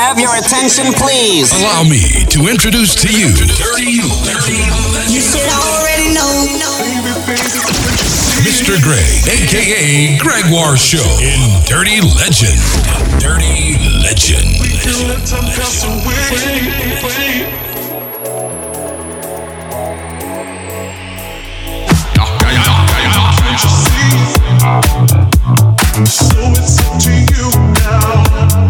have 0.00 0.18
your 0.18 0.34
attention, 0.34 0.92
please? 0.96 1.52
Allow 1.60 1.84
me 1.84 2.24
to 2.32 2.48
introduce 2.48 2.94
to 3.04 3.12
you. 3.12 3.28
You 3.84 4.08
already 5.52 6.14
know. 6.16 6.48
Mr. 8.40 8.80
Gray, 8.80 9.20
aka 9.28 10.16
Gregoire 10.16 10.78
Show, 10.78 11.04
in 11.20 11.62
Dirty 11.68 12.00
Legend. 12.00 12.56
Dirty 13.20 13.76
Legend. 14.00 14.56
So 26.06 26.26
it's 26.56 26.80
up 26.80 26.98
to 27.02 27.12
you 27.12 27.50
now. 27.84 28.69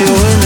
you 0.00 0.37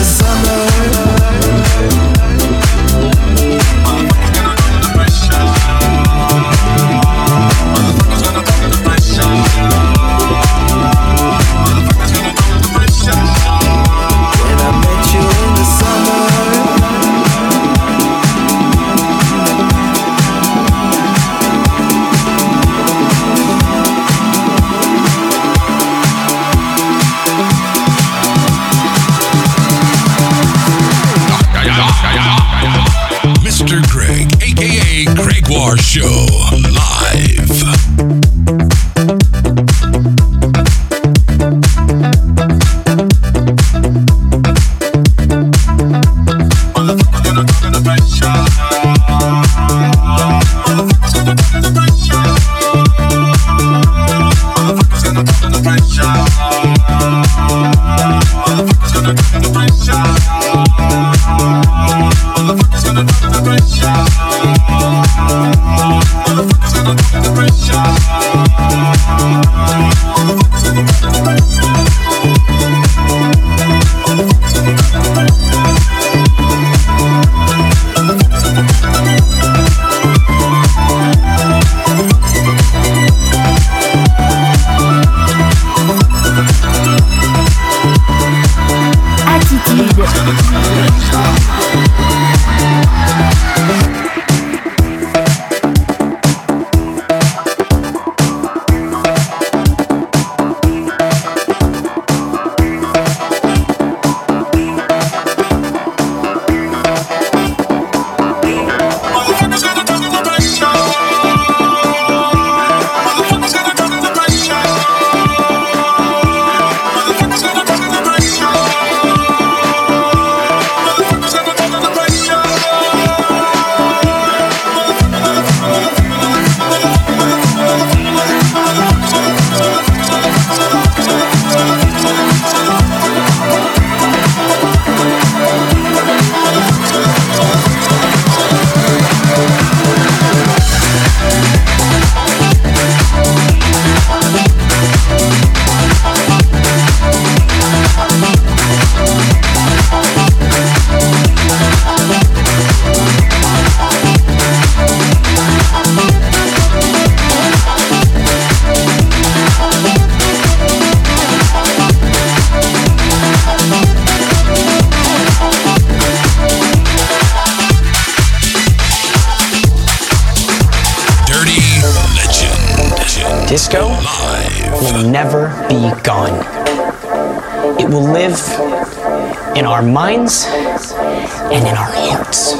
our 179.82 179.90
minds 179.90 180.46
and 180.46 181.66
in 181.66 181.74
our 181.74 181.90
hearts. 181.92 182.52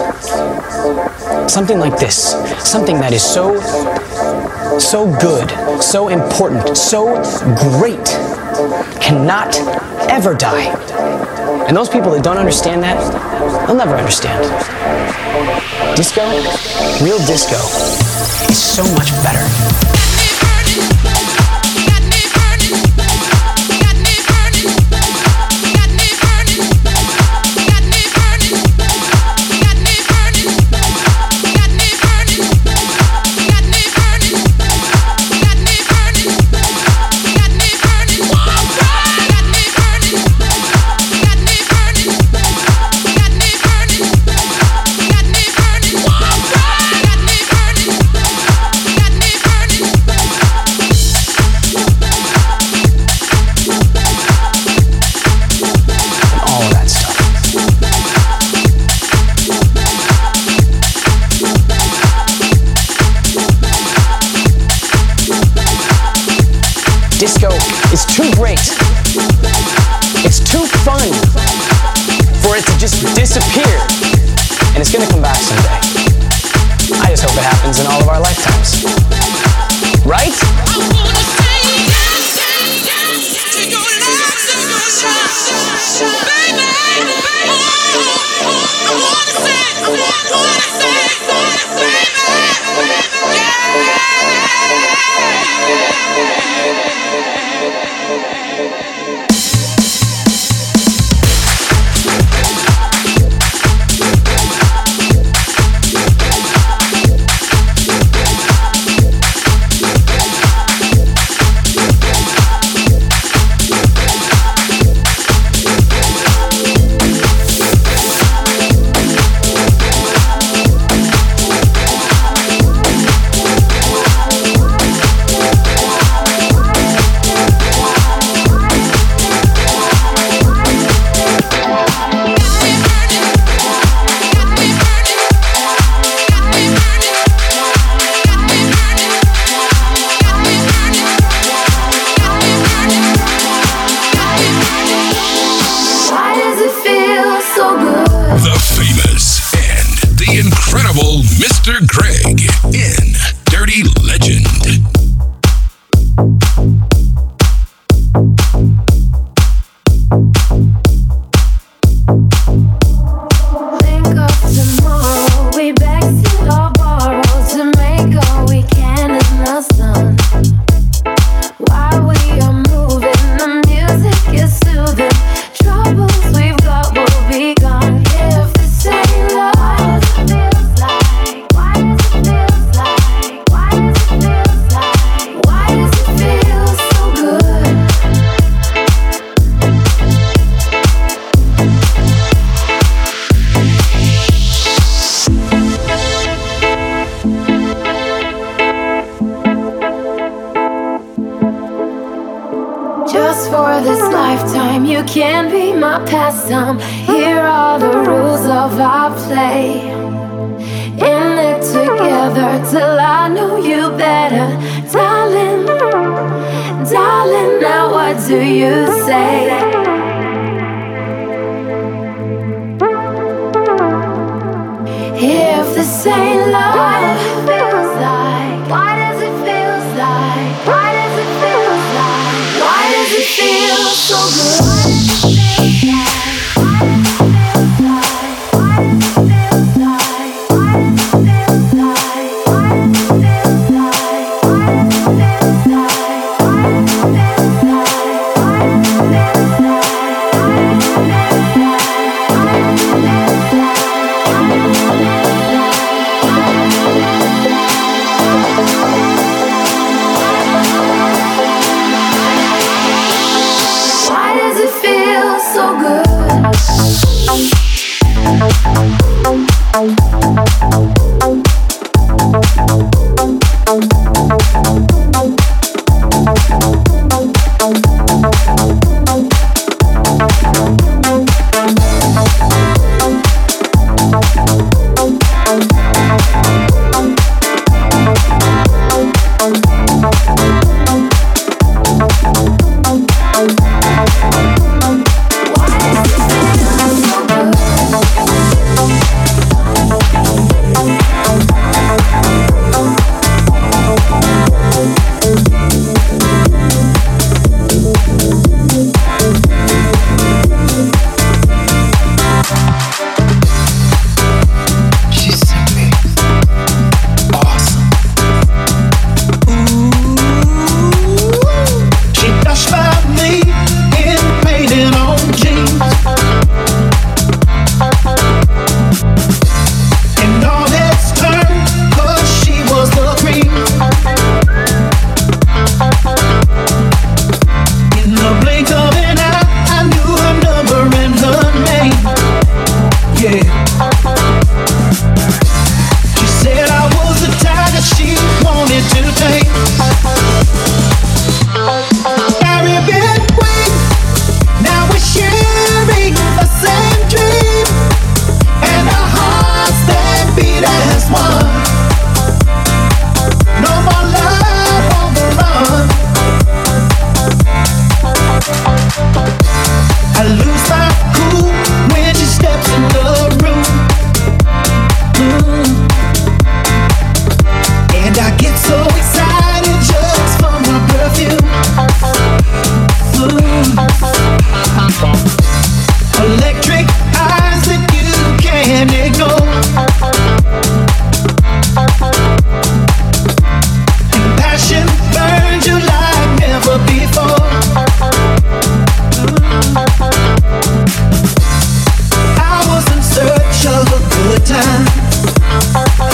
Something 1.52 1.79
like 1.79 1.99
this, 1.99 2.33
something 2.59 2.99
that 2.99 3.12
is 3.12 3.23
so, 3.23 3.61
so 4.79 5.07
good, 5.21 5.50
so 5.83 6.09
important, 6.09 6.76
so 6.76 7.14
great, 7.57 8.05
cannot 9.00 9.55
ever 10.11 10.35
die. 10.35 10.73
And 11.69 11.76
those 11.76 11.88
people 11.88 12.11
that 12.12 12.25
don't 12.25 12.38
understand 12.38 12.83
that, 12.83 12.99
they'll 13.67 13.76
never 13.76 13.95
understand. 13.95 14.43
Disco, 15.97 16.23
real 17.05 17.19
disco, 17.26 17.59
is 18.50 18.59
so 18.59 18.83
much 18.95 19.11
better. 19.23 20.01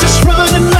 Just 0.01 0.24
running. 0.24 0.78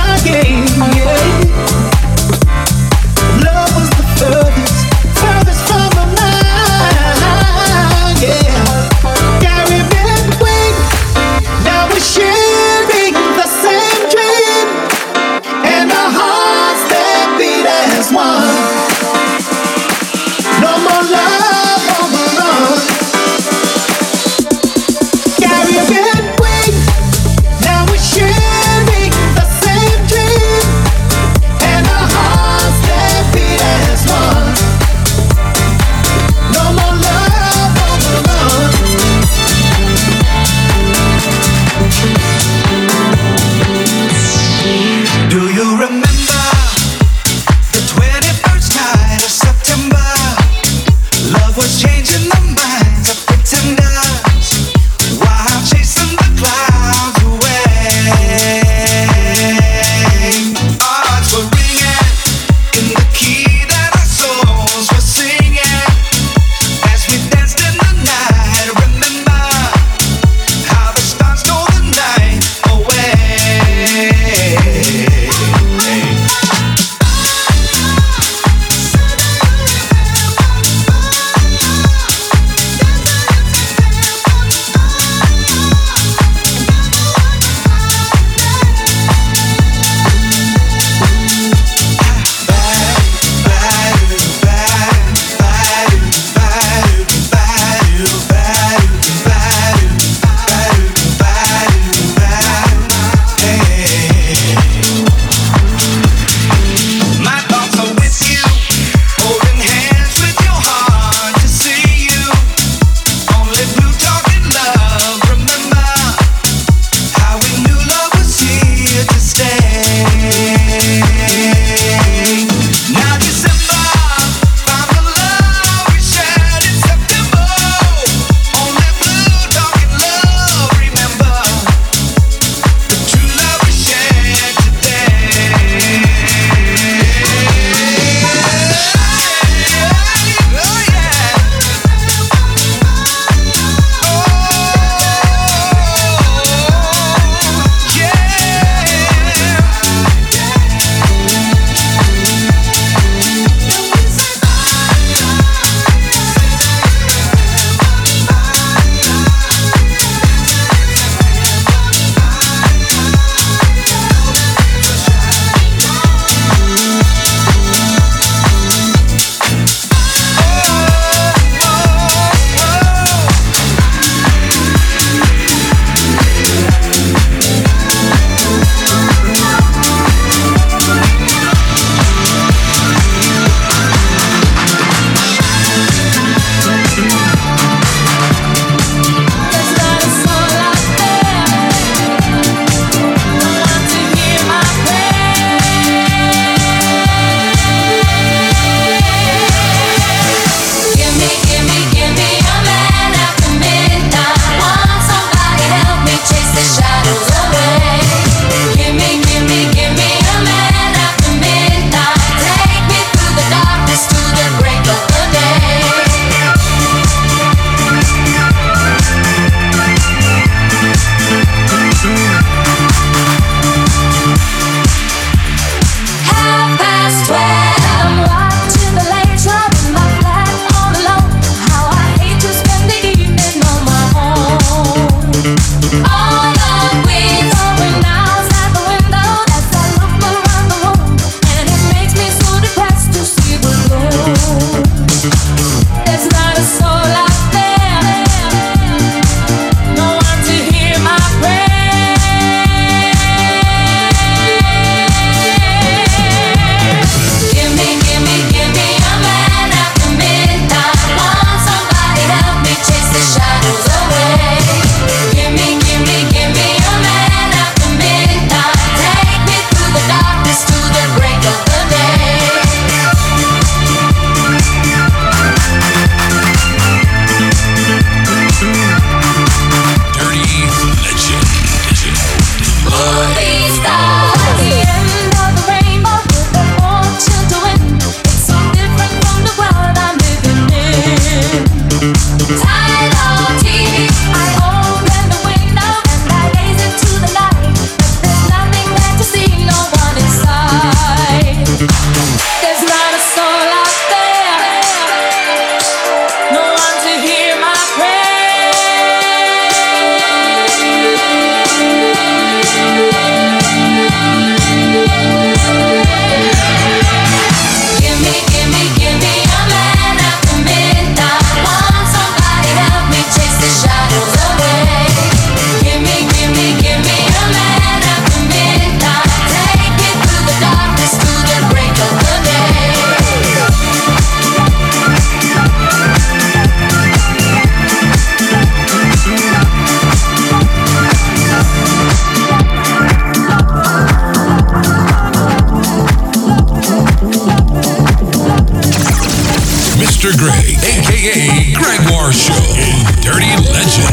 Mr. 350.29 350.39
Greg, 350.39 350.77
aka 350.85 351.73
Gregoire 351.73 352.33
Show, 352.33 352.53
in 352.77 353.01
Dirty 353.23 353.49
Legend. 353.73 354.13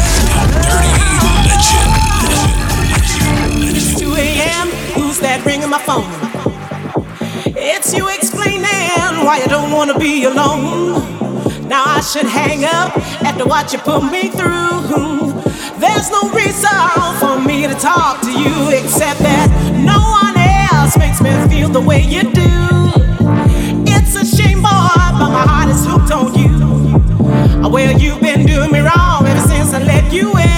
Dirty 0.63 0.95
Legend. 1.43 1.91
It's 3.75 3.99
2 3.99 4.15
a.m. 4.15 4.69
Who's 4.95 5.19
that 5.19 5.43
ringing 5.45 5.69
my 5.69 5.79
phone? 5.79 6.07
It's 7.57 7.93
you 7.93 8.07
explaining 8.07 8.63
why 9.25 9.39
you 9.43 9.47
don't 9.49 9.73
want 9.73 9.91
to 9.91 9.99
be 9.99 10.23
alone. 10.23 11.03
Now 11.67 11.83
I 11.85 11.99
should 11.99 12.27
hang 12.27 12.63
up 12.63 12.95
after 13.21 13.45
what 13.45 13.73
you 13.73 13.79
put 13.79 14.03
me 14.09 14.29
through. 14.29 15.33
There's 15.79 16.09
no 16.11 16.31
reason 16.31 16.69
for 17.19 17.41
me 17.41 17.67
to 17.67 17.73
talk 17.73 18.21
to 18.21 18.31
you 18.31 18.69
except 18.69 19.19
that 19.19 19.51
no 19.83 19.99
one 19.99 20.37
else 20.71 20.97
makes 20.97 21.19
me 21.19 21.31
feel 21.49 21.67
the 21.67 21.81
way 21.81 21.99
you 21.99 22.23
do. 22.31 22.85
It's 23.85 24.15
a 24.15 24.23
shame, 24.23 24.61
boy, 24.61 24.69
but 25.19 25.29
my 25.29 25.43
heart 25.45 25.54
is 25.75 25.85
hooked 25.85 26.11
on 26.11 26.33
you. 26.35 27.69
Well, 27.69 27.99
you've 27.99 28.21
been 28.21 28.45
doing 28.45 28.71
me 28.71 28.79
wrong 28.79 29.25
ever 29.27 29.47
since 29.47 29.73
I 29.73 29.83
let 29.83 30.11
you 30.13 30.29
in, 30.37 30.54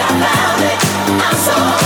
I 0.00 0.08
found 0.22 0.62
it. 0.62 1.24
I'm 1.24 1.36
so. 1.36 1.77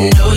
No. 0.00 0.29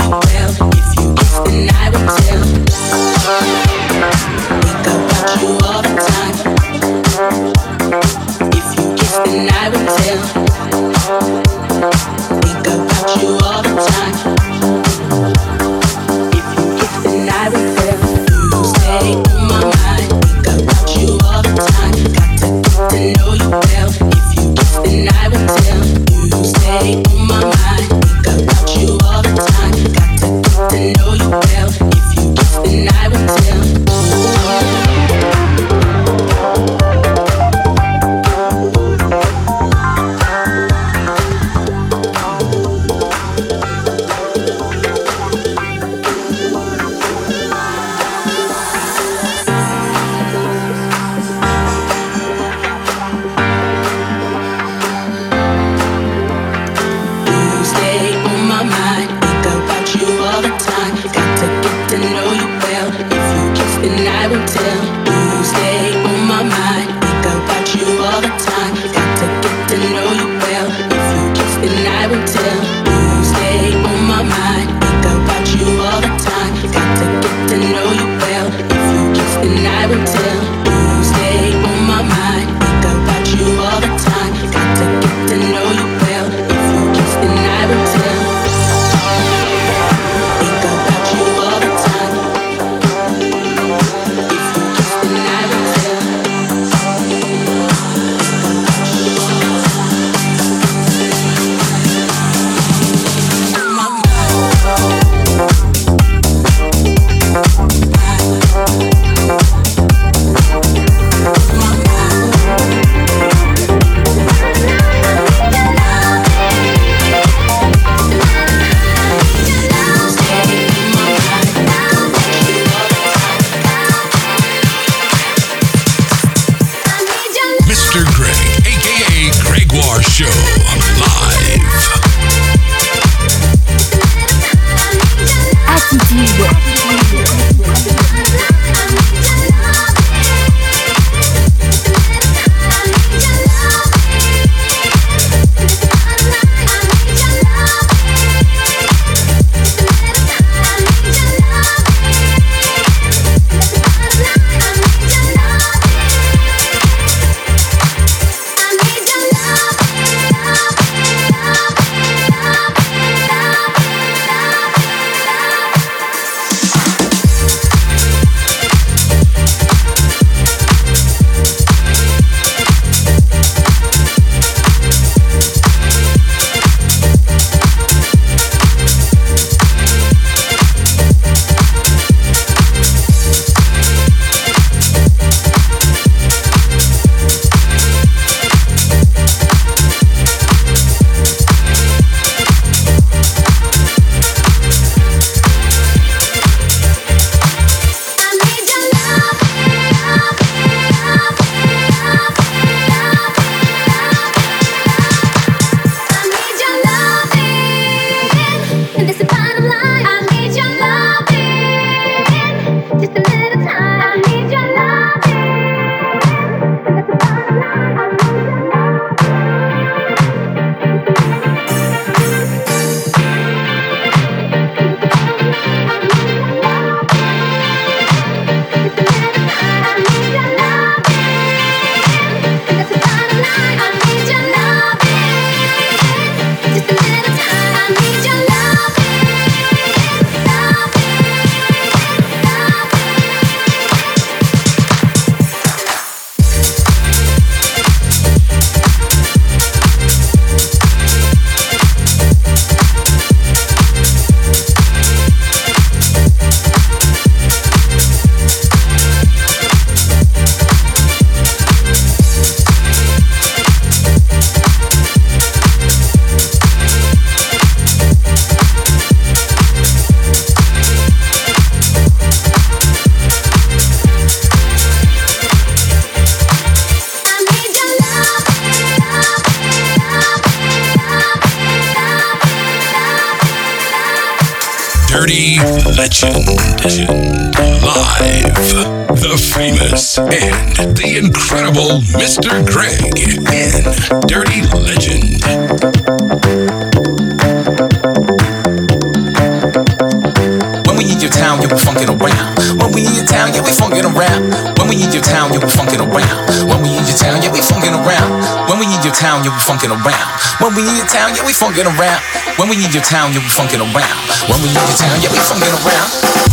Legend. 286.84 287.56
Live. 287.80 288.60
The 289.16 289.40
famous 289.40 290.18
and 290.20 290.92
the 291.00 291.16
incredible 291.16 292.04
Mr. 292.20 292.60
Greg 292.68 293.00
in 293.16 293.40
Dirty 294.28 294.68
Legend. 294.76 295.40
When 300.84 301.00
we 301.00 301.08
in 301.08 301.24
your 301.24 301.32
town, 301.32 301.64
yeah, 301.64 301.72
we 301.72 301.80
funkin' 301.80 302.12
around. 302.12 302.52
When 302.76 302.92
we 302.92 303.08
in 303.08 303.16
your 303.16 303.32
town, 303.32 303.56
yeah, 303.56 303.64
we 303.64 303.72
funkin' 303.72 304.04
around. 304.04 304.52
When 304.76 304.92
we 304.92 305.00
in 305.00 305.08
your 305.16 305.24
town, 305.24 305.56
yeah, 305.56 305.64
we 305.64 305.72
funkin' 305.72 306.04
around. 306.04 306.68
When 306.68 306.84
we 306.84 306.92
in 306.92 307.08
your 307.08 307.16
town, 307.16 307.40
yeah, 307.48 307.56
we 307.56 307.64
funkin' 307.64 307.96
around. 307.96 308.44
When 308.68 308.76
we 308.84 308.92
in 308.92 309.00
your 309.00 309.16
town, 309.16 309.48
yeah, 309.48 309.56
we 309.56 309.64
funkin' 309.64 309.96
around. 309.96 310.28
When 310.60 310.76
we 310.76 310.84
in 310.84 311.00
your 311.00 311.08
town, 311.08 311.32
yeah, 311.32 311.48
we 311.48 311.56
funkin' 311.56 311.88
around. 311.88 312.20
When 312.60 312.68
we 312.68 312.76
in 312.76 312.92
your 312.92 313.04
town, 313.08 313.32
yeah, 313.32 313.40
we 313.40 313.48
funkin' 313.56 313.80
around. 313.80 314.20
When 314.52 314.60
we 314.60 314.68
in 314.68 314.84
your 314.84 315.00
town, 315.00 315.16
yeah, 315.24 315.32
we 315.32 315.40
funkin' 315.40 315.72
around. 315.80 316.53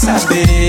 fim. 0.05 0.62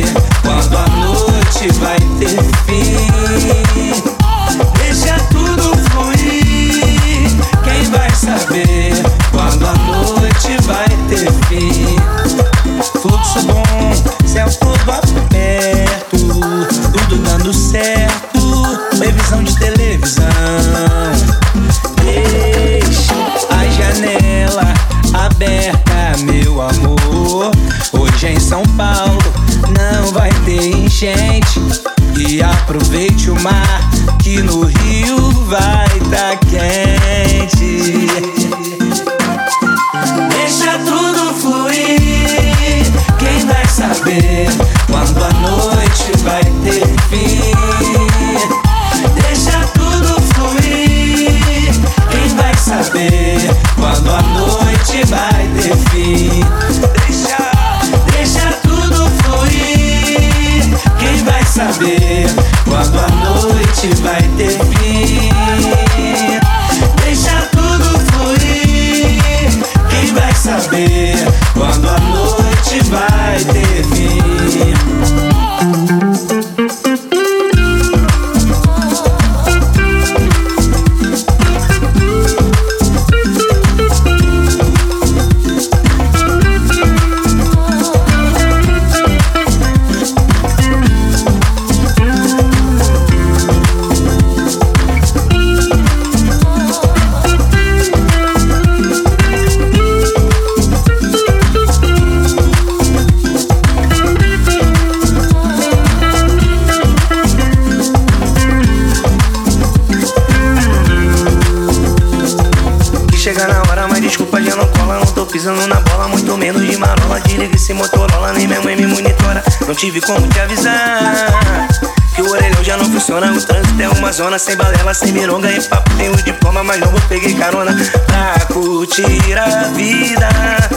Pisando 115.33 115.65
na 115.65 115.79
bola, 115.79 116.07
muito 116.07 116.37
menos 116.37 116.61
de 116.63 116.77
marola. 116.77 117.19
Desliga 117.19 117.55
esse 117.55 117.73
Motorola, 117.73 118.31
nem 118.33 118.47
minha 118.47 118.61
mãe 118.61 118.75
me 118.75 118.85
monitora. 118.85 119.43
Não 119.67 119.73
tive 119.73 119.99
como 119.99 120.27
te 120.27 120.39
avisar. 120.39 121.67
Que 122.13 122.21
o 122.21 122.29
orelhão 122.29 122.63
já 122.63 122.77
não 122.77 122.85
funciona, 122.85 123.31
o 123.31 123.41
trânsito 123.41 123.81
é 123.81 123.89
uma 123.89 124.11
zona 124.11 124.37
sem 124.37 124.55
balela, 124.55 124.93
sem 124.93 125.11
mironga 125.11 125.51
e 125.51 125.59
papo. 125.59 125.89
Tenho 125.97 126.15
diploma, 126.17 126.63
mas 126.63 126.79
não 126.79 126.87
vou 126.89 127.01
peguei 127.09 127.33
carona 127.33 127.75
pra 128.05 128.45
curtir 128.53 129.35
a 129.35 129.69
vida. 129.69 130.29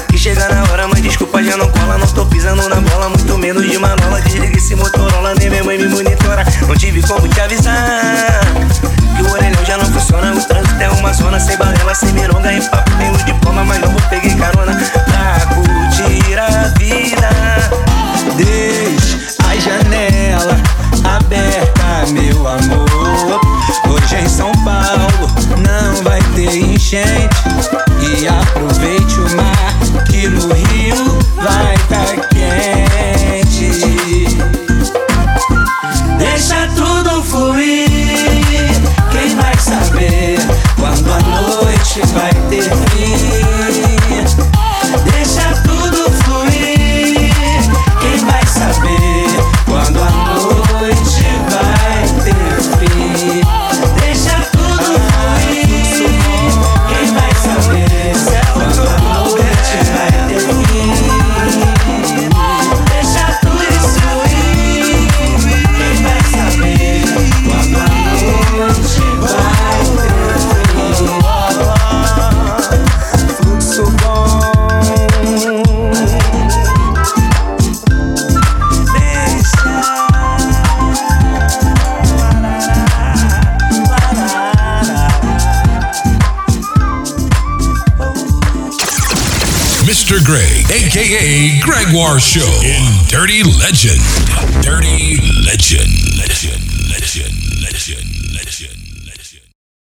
Que 0.09 0.17
chega 0.17 0.49
na 0.49 0.73
hora, 0.73 0.89
mas 0.89 1.03
desculpa, 1.03 1.43
já 1.43 1.55
não 1.59 1.69
cola. 1.69 1.99
Não 1.99 2.07
tô 2.07 2.25
pisando 2.25 2.67
na 2.67 2.77
bola, 2.77 3.11
muito 3.11 3.37
menos 3.37 3.71
de 3.71 3.79
manola. 3.79 4.23
Desliga 4.23 4.57
esse 4.57 4.75
Motorola, 4.75 5.35
nem 5.35 5.51
minha 5.51 5.65
mãe 5.65 5.77
me 5.77 5.89
monitora. 5.89 6.43
Não 6.67 6.75
tive 6.75 7.03
como 7.03 7.29
te 7.29 7.43
avisar. 7.43 8.41
Que 9.17 9.23
o 9.23 9.33
orelhão 9.33 9.65
já 9.65 9.77
não 9.79 9.87
funciona, 9.87 10.33
o 10.33 10.45
trânsito 10.45 10.83
é 10.83 10.89
uma 10.91 11.13
zona 11.13 11.41
sem 11.41 11.57
balela, 11.57 11.95
sem 11.95 12.13
mironga 12.13 12.53
e 12.53 12.61
papo. 12.69 12.91
Tenho 12.99 13.17
diploma, 13.25 13.65
mas 13.65 13.81
não 13.81 13.91
vou 13.91 14.01
peguei 14.09 14.35
carona 14.35 14.73
pra 14.75 15.47
curtir 15.55 16.39
a 16.39 16.69
vida. 16.79 17.29
Deixa 18.37 19.35
a 19.49 19.57
janela 19.57 20.57
aberta, 21.05 22.13
meu 22.13 22.47
amor. 22.47 22.87
Hoje 23.89 24.17
em 24.17 24.29
São 24.29 24.53
Paulo 24.65 25.31
não 25.67 26.03
vai 26.03 26.21
ter 26.35 26.55
enchente. 26.55 27.26
Greg, 90.27 90.67
aka 90.73 91.61
Gregoire 91.61 92.19
Show, 92.19 92.61
in 92.65 93.07
Dirty 93.07 93.45
Legend. 93.45 94.03
Dirty 94.61 95.21
Legend. 95.47 96.07